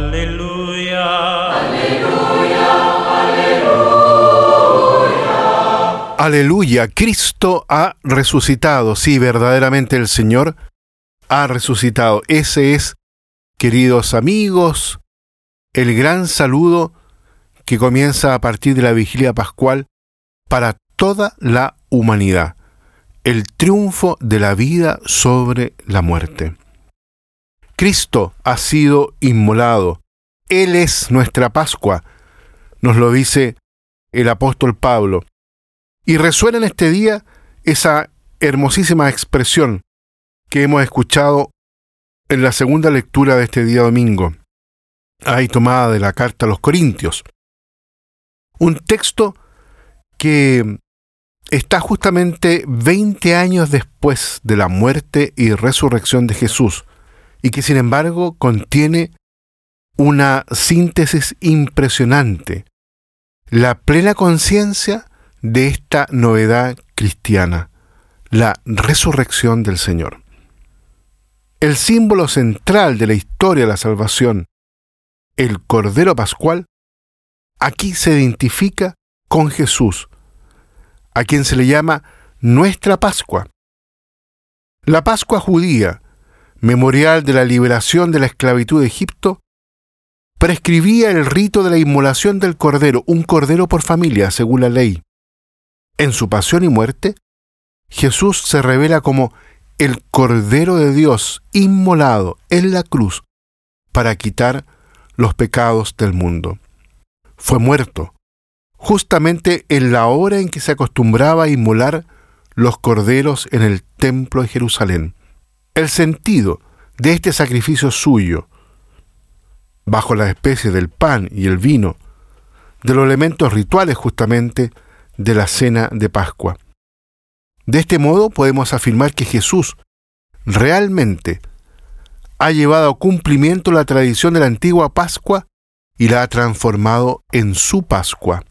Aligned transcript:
Aleluya. 0.00 1.40
Aleluya, 6.20 6.88
Cristo 6.88 7.64
ha 7.68 7.96
resucitado. 8.02 8.94
Sí, 8.94 9.18
verdaderamente 9.18 9.96
el 9.96 10.06
Señor 10.06 10.54
ha 11.28 11.46
resucitado. 11.46 12.20
Ese 12.28 12.74
es, 12.74 12.96
queridos 13.56 14.12
amigos, 14.12 15.00
el 15.72 15.96
gran 15.96 16.28
saludo 16.28 16.92
que 17.64 17.78
comienza 17.78 18.34
a 18.34 18.40
partir 18.40 18.74
de 18.74 18.82
la 18.82 18.92
vigilia 18.92 19.32
pascual 19.32 19.86
para 20.48 20.76
toda 20.96 21.34
la 21.38 21.76
humanidad. 21.88 22.54
El 23.24 23.46
triunfo 23.46 24.18
de 24.20 24.40
la 24.40 24.54
vida 24.54 25.00
sobre 25.06 25.72
la 25.86 26.02
muerte. 26.02 26.54
Cristo 27.80 28.34
ha 28.44 28.58
sido 28.58 29.14
inmolado. 29.20 30.02
Él 30.50 30.76
es 30.76 31.10
nuestra 31.10 31.48
Pascua, 31.48 32.04
nos 32.82 32.96
lo 32.96 33.10
dice 33.10 33.56
el 34.12 34.28
apóstol 34.28 34.76
Pablo. 34.76 35.22
Y 36.04 36.18
resuena 36.18 36.58
en 36.58 36.64
este 36.64 36.90
día 36.90 37.24
esa 37.64 38.10
hermosísima 38.38 39.08
expresión 39.08 39.80
que 40.50 40.62
hemos 40.62 40.82
escuchado 40.82 41.52
en 42.28 42.42
la 42.42 42.52
segunda 42.52 42.90
lectura 42.90 43.36
de 43.36 43.44
este 43.44 43.64
día 43.64 43.80
domingo, 43.80 44.34
ahí 45.24 45.48
tomada 45.48 45.90
de 45.90 46.00
la 46.00 46.12
carta 46.12 46.44
a 46.44 46.50
los 46.50 46.60
Corintios. 46.60 47.24
Un 48.58 48.74
texto 48.76 49.34
que 50.18 50.80
está 51.50 51.80
justamente 51.80 52.62
20 52.68 53.36
años 53.36 53.70
después 53.70 54.40
de 54.42 54.58
la 54.58 54.68
muerte 54.68 55.32
y 55.34 55.54
resurrección 55.54 56.26
de 56.26 56.34
Jesús 56.34 56.84
y 57.42 57.50
que 57.50 57.62
sin 57.62 57.76
embargo 57.76 58.36
contiene 58.36 59.12
una 59.96 60.44
síntesis 60.50 61.36
impresionante, 61.40 62.64
la 63.48 63.80
plena 63.80 64.14
conciencia 64.14 65.06
de 65.42 65.68
esta 65.68 66.06
novedad 66.10 66.76
cristiana, 66.94 67.70
la 68.30 68.60
resurrección 68.64 69.62
del 69.62 69.78
Señor. 69.78 70.22
El 71.60 71.76
símbolo 71.76 72.28
central 72.28 72.96
de 72.96 73.06
la 73.06 73.14
historia 73.14 73.64
de 73.64 73.70
la 73.70 73.76
salvación, 73.76 74.46
el 75.36 75.62
Cordero 75.62 76.14
Pascual, 76.16 76.66
aquí 77.58 77.92
se 77.94 78.12
identifica 78.12 78.94
con 79.28 79.50
Jesús, 79.50 80.08
a 81.14 81.24
quien 81.24 81.44
se 81.44 81.56
le 81.56 81.66
llama 81.66 82.02
nuestra 82.40 82.98
Pascua. 82.98 83.46
La 84.84 85.04
Pascua 85.04 85.40
judía, 85.40 86.02
memorial 86.60 87.24
de 87.24 87.32
la 87.32 87.44
liberación 87.44 88.12
de 88.12 88.20
la 88.20 88.26
esclavitud 88.26 88.80
de 88.80 88.86
Egipto, 88.86 89.40
prescribía 90.38 91.10
el 91.10 91.26
rito 91.26 91.62
de 91.62 91.70
la 91.70 91.78
inmolación 91.78 92.38
del 92.38 92.56
cordero, 92.56 93.02
un 93.06 93.22
cordero 93.22 93.66
por 93.68 93.82
familia, 93.82 94.30
según 94.30 94.60
la 94.60 94.68
ley. 94.68 95.02
En 95.98 96.12
su 96.12 96.28
pasión 96.28 96.64
y 96.64 96.68
muerte, 96.68 97.14
Jesús 97.88 98.42
se 98.42 98.62
revela 98.62 99.00
como 99.00 99.34
el 99.78 100.02
Cordero 100.10 100.76
de 100.76 100.94
Dios 100.94 101.42
inmolado 101.52 102.38
en 102.50 102.72
la 102.72 102.82
cruz 102.82 103.22
para 103.92 104.14
quitar 104.16 104.64
los 105.16 105.34
pecados 105.34 105.94
del 105.96 106.12
mundo. 106.12 106.58
Fue 107.36 107.58
muerto, 107.58 108.14
justamente 108.76 109.64
en 109.68 109.92
la 109.92 110.06
hora 110.06 110.38
en 110.38 110.48
que 110.48 110.60
se 110.60 110.72
acostumbraba 110.72 111.44
a 111.44 111.48
inmolar 111.48 112.06
los 112.54 112.78
corderos 112.78 113.48
en 113.50 113.62
el 113.62 113.82
templo 113.82 114.42
de 114.42 114.48
Jerusalén 114.48 115.14
el 115.74 115.88
sentido 115.88 116.60
de 116.98 117.12
este 117.12 117.32
sacrificio 117.32 117.90
suyo, 117.90 118.48
bajo 119.86 120.14
la 120.14 120.28
especie 120.28 120.70
del 120.70 120.88
pan 120.88 121.28
y 121.32 121.46
el 121.46 121.58
vino, 121.58 121.96
de 122.82 122.94
los 122.94 123.04
elementos 123.04 123.52
rituales 123.52 123.96
justamente 123.96 124.70
de 125.16 125.34
la 125.34 125.46
cena 125.46 125.88
de 125.92 126.08
Pascua. 126.08 126.56
De 127.66 127.78
este 127.78 127.98
modo 127.98 128.30
podemos 128.30 128.72
afirmar 128.72 129.14
que 129.14 129.24
Jesús 129.24 129.76
realmente 130.46 131.40
ha 132.38 132.50
llevado 132.52 132.90
a 132.90 132.98
cumplimiento 132.98 133.70
la 133.70 133.84
tradición 133.84 134.34
de 134.34 134.40
la 134.40 134.46
antigua 134.46 134.94
Pascua 134.94 135.46
y 135.98 136.08
la 136.08 136.22
ha 136.22 136.28
transformado 136.28 137.22
en 137.32 137.54
su 137.54 137.82
Pascua. 137.82 138.44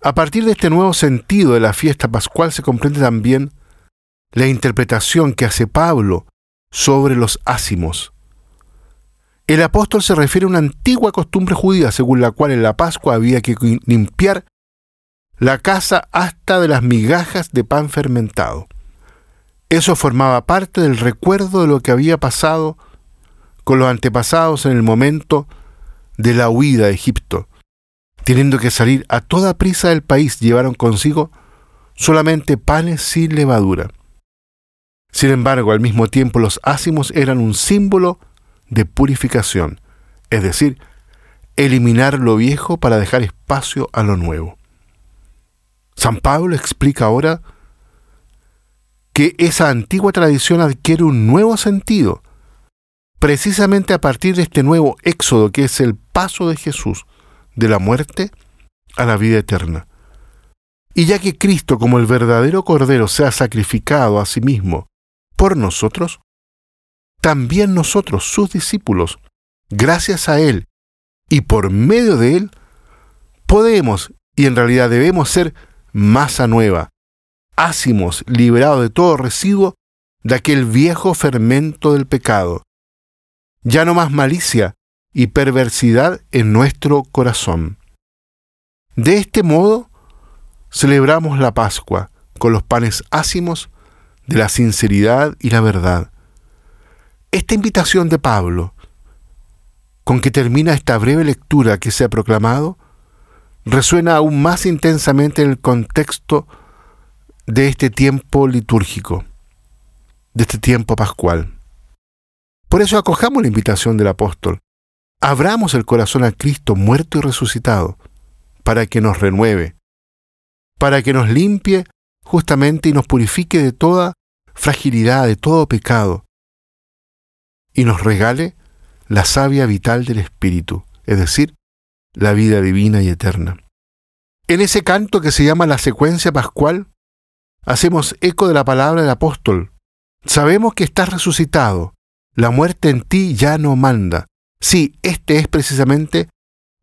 A 0.00 0.14
partir 0.14 0.44
de 0.44 0.52
este 0.52 0.70
nuevo 0.70 0.94
sentido 0.94 1.52
de 1.52 1.60
la 1.60 1.74
fiesta 1.74 2.08
pascual 2.08 2.52
se 2.52 2.62
comprende 2.62 3.00
también 3.00 3.52
la 4.32 4.46
interpretación 4.46 5.34
que 5.34 5.44
hace 5.44 5.66
Pablo 5.66 6.26
sobre 6.72 7.14
los 7.14 7.38
ácimos. 7.44 8.12
El 9.46 9.62
apóstol 9.62 10.02
se 10.02 10.14
refiere 10.14 10.46
a 10.46 10.48
una 10.48 10.58
antigua 10.58 11.12
costumbre 11.12 11.54
judía 11.54 11.92
según 11.92 12.20
la 12.20 12.32
cual 12.32 12.50
en 12.50 12.62
la 12.62 12.76
Pascua 12.76 13.14
había 13.14 13.40
que 13.42 13.54
limpiar 13.84 14.46
la 15.38 15.58
casa 15.58 16.08
hasta 16.10 16.58
de 16.58 16.68
las 16.68 16.82
migajas 16.82 17.52
de 17.52 17.62
pan 17.62 17.90
fermentado. 17.90 18.66
Eso 19.68 19.96
formaba 19.96 20.46
parte 20.46 20.80
del 20.80 20.96
recuerdo 20.98 21.62
de 21.62 21.68
lo 21.68 21.80
que 21.80 21.90
había 21.90 22.18
pasado 22.18 22.78
con 23.64 23.78
los 23.78 23.88
antepasados 23.88 24.66
en 24.66 24.72
el 24.72 24.82
momento 24.82 25.46
de 26.16 26.34
la 26.34 26.48
huida 26.48 26.86
de 26.86 26.92
Egipto. 26.92 27.48
Teniendo 28.24 28.58
que 28.58 28.70
salir 28.70 29.04
a 29.08 29.20
toda 29.20 29.58
prisa 29.58 29.88
del 29.88 30.02
país, 30.02 30.40
llevaron 30.40 30.74
consigo 30.74 31.30
solamente 31.94 32.56
panes 32.56 33.02
sin 33.02 33.34
levadura. 33.34 33.90
Sin 35.12 35.30
embargo, 35.30 35.72
al 35.72 35.80
mismo 35.80 36.08
tiempo 36.08 36.38
los 36.40 36.58
ácimos 36.62 37.12
eran 37.14 37.38
un 37.38 37.54
símbolo 37.54 38.18
de 38.68 38.86
purificación, 38.86 39.80
es 40.30 40.42
decir, 40.42 40.78
eliminar 41.56 42.18
lo 42.18 42.36
viejo 42.36 42.78
para 42.78 42.98
dejar 42.98 43.22
espacio 43.22 43.90
a 43.92 44.02
lo 44.02 44.16
nuevo. 44.16 44.56
San 45.94 46.16
Pablo 46.16 46.56
explica 46.56 47.04
ahora 47.04 47.42
que 49.12 49.34
esa 49.36 49.68
antigua 49.68 50.10
tradición 50.10 50.62
adquiere 50.62 51.04
un 51.04 51.26
nuevo 51.26 51.58
sentido, 51.58 52.22
precisamente 53.18 53.92
a 53.92 54.00
partir 54.00 54.34
de 54.34 54.42
este 54.42 54.62
nuevo 54.62 54.96
éxodo 55.02 55.52
que 55.52 55.64
es 55.64 55.80
el 55.80 55.94
paso 55.94 56.48
de 56.48 56.56
Jesús 56.56 57.04
de 57.54 57.68
la 57.68 57.78
muerte 57.78 58.30
a 58.96 59.04
la 59.04 59.18
vida 59.18 59.38
eterna. 59.38 59.86
Y 60.94 61.04
ya 61.04 61.18
que 61.18 61.36
Cristo 61.36 61.78
como 61.78 61.98
el 61.98 62.06
verdadero 62.06 62.64
Cordero 62.64 63.06
se 63.08 63.24
ha 63.24 63.30
sacrificado 63.30 64.18
a 64.18 64.26
sí 64.26 64.40
mismo 64.40 64.88
por 65.42 65.56
nosotros, 65.56 66.20
también 67.20 67.74
nosotros, 67.74 68.30
sus 68.30 68.52
discípulos, 68.52 69.18
gracias 69.70 70.28
a 70.28 70.38
Él 70.38 70.68
y 71.28 71.40
por 71.40 71.72
medio 71.72 72.16
de 72.16 72.36
Él, 72.36 72.52
podemos 73.48 74.12
y 74.36 74.46
en 74.46 74.54
realidad 74.54 74.88
debemos 74.88 75.30
ser 75.30 75.52
masa 75.90 76.46
nueva, 76.46 76.90
ácimos, 77.56 78.22
liberados 78.28 78.82
de 78.82 78.90
todo 78.90 79.16
residuo 79.16 79.74
de 80.22 80.36
aquel 80.36 80.64
viejo 80.64 81.12
fermento 81.12 81.94
del 81.94 82.06
pecado. 82.06 82.62
Ya 83.64 83.84
no 83.84 83.94
más 83.94 84.12
malicia 84.12 84.74
y 85.12 85.26
perversidad 85.26 86.20
en 86.30 86.52
nuestro 86.52 87.02
corazón. 87.02 87.78
De 88.94 89.16
este 89.16 89.42
modo, 89.42 89.90
celebramos 90.70 91.40
la 91.40 91.52
Pascua 91.52 92.12
con 92.38 92.52
los 92.52 92.62
panes 92.62 93.02
ácimos 93.10 93.70
de 94.26 94.38
la 94.38 94.48
sinceridad 94.48 95.36
y 95.38 95.50
la 95.50 95.60
verdad. 95.60 96.10
Esta 97.30 97.54
invitación 97.54 98.08
de 98.08 98.18
Pablo, 98.18 98.74
con 100.04 100.20
que 100.20 100.30
termina 100.30 100.74
esta 100.74 100.98
breve 100.98 101.24
lectura 101.24 101.78
que 101.78 101.90
se 101.90 102.04
ha 102.04 102.08
proclamado, 102.08 102.78
resuena 103.64 104.16
aún 104.16 104.42
más 104.42 104.66
intensamente 104.66 105.42
en 105.42 105.50
el 105.50 105.58
contexto 105.58 106.46
de 107.46 107.68
este 107.68 107.90
tiempo 107.90 108.48
litúrgico, 108.48 109.24
de 110.34 110.42
este 110.42 110.58
tiempo 110.58 110.96
pascual. 110.96 111.58
Por 112.68 112.82
eso 112.82 112.98
acojamos 112.98 113.42
la 113.42 113.48
invitación 113.48 113.96
del 113.96 114.08
apóstol, 114.08 114.58
abramos 115.20 115.74
el 115.74 115.84
corazón 115.84 116.24
a 116.24 116.32
Cristo 116.32 116.74
muerto 116.74 117.18
y 117.18 117.20
resucitado, 117.20 117.98
para 118.64 118.86
que 118.86 119.00
nos 119.00 119.20
renueve, 119.20 119.76
para 120.78 121.02
que 121.02 121.12
nos 121.12 121.28
limpie 121.28 121.84
justamente 122.24 122.88
y 122.88 122.92
nos 122.92 123.06
purifique 123.06 123.62
de 123.62 123.72
toda 123.72 124.14
fragilidad, 124.54 125.26
de 125.26 125.36
todo 125.36 125.66
pecado, 125.66 126.24
y 127.72 127.84
nos 127.84 128.02
regale 128.02 128.56
la 129.08 129.24
savia 129.24 129.66
vital 129.66 130.04
del 130.04 130.18
Espíritu, 130.18 130.84
es 131.04 131.18
decir, 131.18 131.54
la 132.14 132.32
vida 132.32 132.60
divina 132.60 133.02
y 133.02 133.08
eterna. 133.08 133.56
En 134.48 134.60
ese 134.60 134.82
canto 134.82 135.20
que 135.20 135.32
se 135.32 135.44
llama 135.44 135.66
la 135.66 135.78
secuencia 135.78 136.32
pascual, 136.32 136.88
hacemos 137.64 138.16
eco 138.20 138.48
de 138.48 138.54
la 138.54 138.64
palabra 138.64 139.02
del 139.02 139.10
apóstol. 139.10 139.72
Sabemos 140.24 140.74
que 140.74 140.84
estás 140.84 141.08
resucitado, 141.10 141.94
la 142.34 142.50
muerte 142.50 142.90
en 142.90 143.02
ti 143.02 143.34
ya 143.34 143.58
no 143.58 143.76
manda. 143.76 144.26
Sí, 144.60 144.94
este 145.02 145.38
es 145.38 145.48
precisamente 145.48 146.28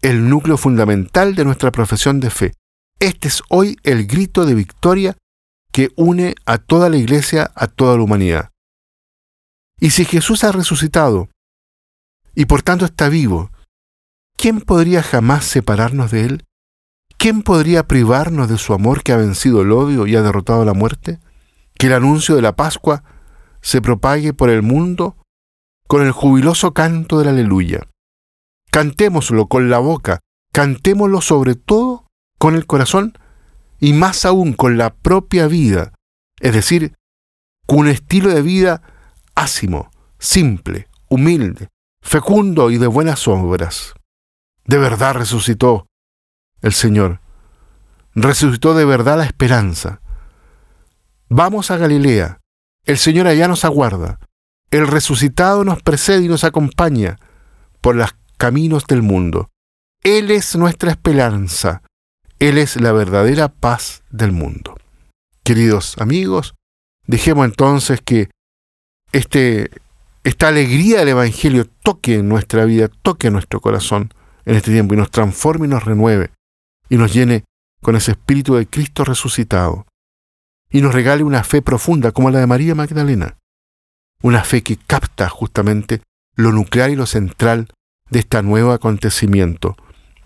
el 0.01 0.29
núcleo 0.29 0.57
fundamental 0.57 1.35
de 1.35 1.45
nuestra 1.45 1.71
profesión 1.71 2.19
de 2.19 2.29
fe. 2.29 2.53
Este 2.99 3.27
es 3.27 3.41
hoy 3.49 3.77
el 3.83 4.07
grito 4.07 4.45
de 4.45 4.53
victoria 4.53 5.17
que 5.71 5.89
une 5.95 6.35
a 6.45 6.57
toda 6.57 6.89
la 6.89 6.97
iglesia, 6.97 7.51
a 7.55 7.67
toda 7.67 7.97
la 7.97 8.03
humanidad. 8.03 8.49
Y 9.79 9.91
si 9.91 10.05
Jesús 10.05 10.43
ha 10.43 10.51
resucitado, 10.51 11.29
y 12.35 12.45
por 12.45 12.61
tanto 12.61 12.85
está 12.85 13.09
vivo, 13.09 13.51
¿quién 14.35 14.61
podría 14.61 15.03
jamás 15.03 15.45
separarnos 15.45 16.11
de 16.11 16.25
Él? 16.25 16.45
¿Quién 17.17 17.41
podría 17.43 17.87
privarnos 17.87 18.47
de 18.49 18.57
su 18.57 18.73
amor 18.73 19.03
que 19.03 19.11
ha 19.11 19.17
vencido 19.17 19.61
el 19.61 19.71
odio 19.71 20.07
y 20.07 20.15
ha 20.15 20.21
derrotado 20.21 20.63
la 20.63 20.73
muerte? 20.73 21.19
Que 21.77 21.87
el 21.87 21.93
anuncio 21.93 22.35
de 22.35 22.41
la 22.41 22.55
Pascua 22.55 23.03
se 23.61 23.81
propague 23.81 24.33
por 24.33 24.49
el 24.49 24.61
mundo 24.61 25.17
con 25.87 26.05
el 26.05 26.11
jubiloso 26.11 26.73
canto 26.73 27.19
del 27.19 27.29
aleluya. 27.29 27.81
Cantémoslo 28.71 29.47
con 29.47 29.69
la 29.69 29.79
boca, 29.79 30.19
cantémoslo 30.53 31.19
sobre 31.21 31.55
todo 31.55 32.07
con 32.37 32.55
el 32.55 32.65
corazón 32.65 33.17
y 33.79 33.93
más 33.93 34.25
aún 34.25 34.53
con 34.53 34.77
la 34.77 34.93
propia 34.93 35.47
vida, 35.47 35.93
es 36.39 36.53
decir, 36.53 36.95
con 37.65 37.79
un 37.79 37.87
estilo 37.87 38.29
de 38.29 38.41
vida 38.41 38.81
ácimo, 39.35 39.89
simple, 40.17 40.87
humilde, 41.09 41.69
fecundo 42.01 42.71
y 42.71 42.77
de 42.77 42.87
buenas 42.87 43.27
obras. 43.27 43.93
De 44.65 44.77
verdad 44.77 45.15
resucitó 45.15 45.87
el 46.61 46.73
Señor. 46.73 47.21
Resucitó 48.15 48.73
de 48.73 48.85
verdad 48.85 49.17
la 49.17 49.23
esperanza. 49.23 50.01
Vamos 51.29 51.71
a 51.71 51.77
Galilea. 51.77 52.39
El 52.85 52.97
Señor 52.97 53.27
allá 53.27 53.47
nos 53.47 53.65
aguarda. 53.65 54.19
El 54.71 54.87
resucitado 54.87 55.63
nos 55.63 55.81
precede 55.81 56.23
y 56.23 56.27
nos 56.27 56.43
acompaña 56.43 57.17
por 57.81 57.95
los 57.95 58.15
caminos 58.37 58.85
del 58.87 59.01
mundo. 59.01 59.49
Él 60.03 60.31
es 60.31 60.55
nuestra 60.55 60.91
esperanza. 60.91 61.81
Él 62.39 62.57
es 62.57 62.79
la 62.79 62.93
verdadera 62.93 63.49
paz 63.49 64.03
del 64.09 64.31
mundo. 64.31 64.77
Queridos 65.43 65.97
amigos, 65.97 66.55
dejemos 67.05 67.45
entonces 67.45 68.01
que 68.01 68.29
este, 69.11 69.69
esta 70.23 70.47
alegría 70.47 70.99
del 70.99 71.09
Evangelio 71.09 71.67
toque 71.83 72.23
nuestra 72.23 72.63
vida, 72.63 72.87
toque 72.87 73.29
nuestro 73.29 73.59
corazón 73.59 74.13
en 74.45 74.55
este 74.55 74.71
tiempo 74.71 74.93
y 74.93 74.97
nos 74.97 75.11
transforme 75.11 75.67
y 75.67 75.69
nos 75.69 75.83
renueve 75.83 76.31
y 76.87 76.95
nos 76.95 77.13
llene 77.13 77.43
con 77.81 77.97
ese 77.97 78.11
espíritu 78.11 78.55
de 78.55 78.67
Cristo 78.67 79.03
resucitado 79.03 79.85
y 80.71 80.81
nos 80.81 80.93
regale 80.93 81.23
una 81.23 81.43
fe 81.43 81.61
profunda 81.61 82.11
como 82.11 82.31
la 82.31 82.39
de 82.39 82.47
María 82.47 82.73
Magdalena, 82.73 83.37
una 84.23 84.43
fe 84.43 84.63
que 84.63 84.77
capta 84.77 85.27
justamente 85.27 86.01
lo 86.35 86.51
nuclear 86.51 86.89
y 86.89 86.95
lo 86.95 87.05
central 87.05 87.67
de 88.09 88.19
este 88.19 88.41
nuevo 88.43 88.71
acontecimiento, 88.71 89.75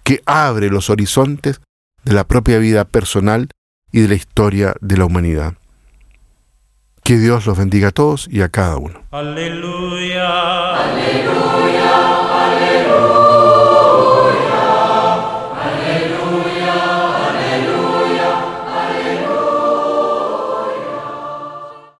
que 0.03 0.21
abre 0.25 0.69
los 0.69 0.89
horizontes 0.89 1.61
de 2.03 2.13
la 2.13 2.23
propia 2.25 2.57
vida 2.59 2.85
personal 2.85 3.49
y 3.91 4.01
de 4.01 4.07
la 4.07 4.15
historia 4.15 4.75
de 4.81 4.97
la 4.97 5.05
humanidad. 5.05 5.53
Que 7.03 7.17
Dios 7.17 7.45
los 7.45 7.57
bendiga 7.57 7.89
a 7.89 7.91
todos 7.91 8.27
y 8.31 8.41
a 8.41 8.49
cada 8.49 8.77
uno. 8.77 9.01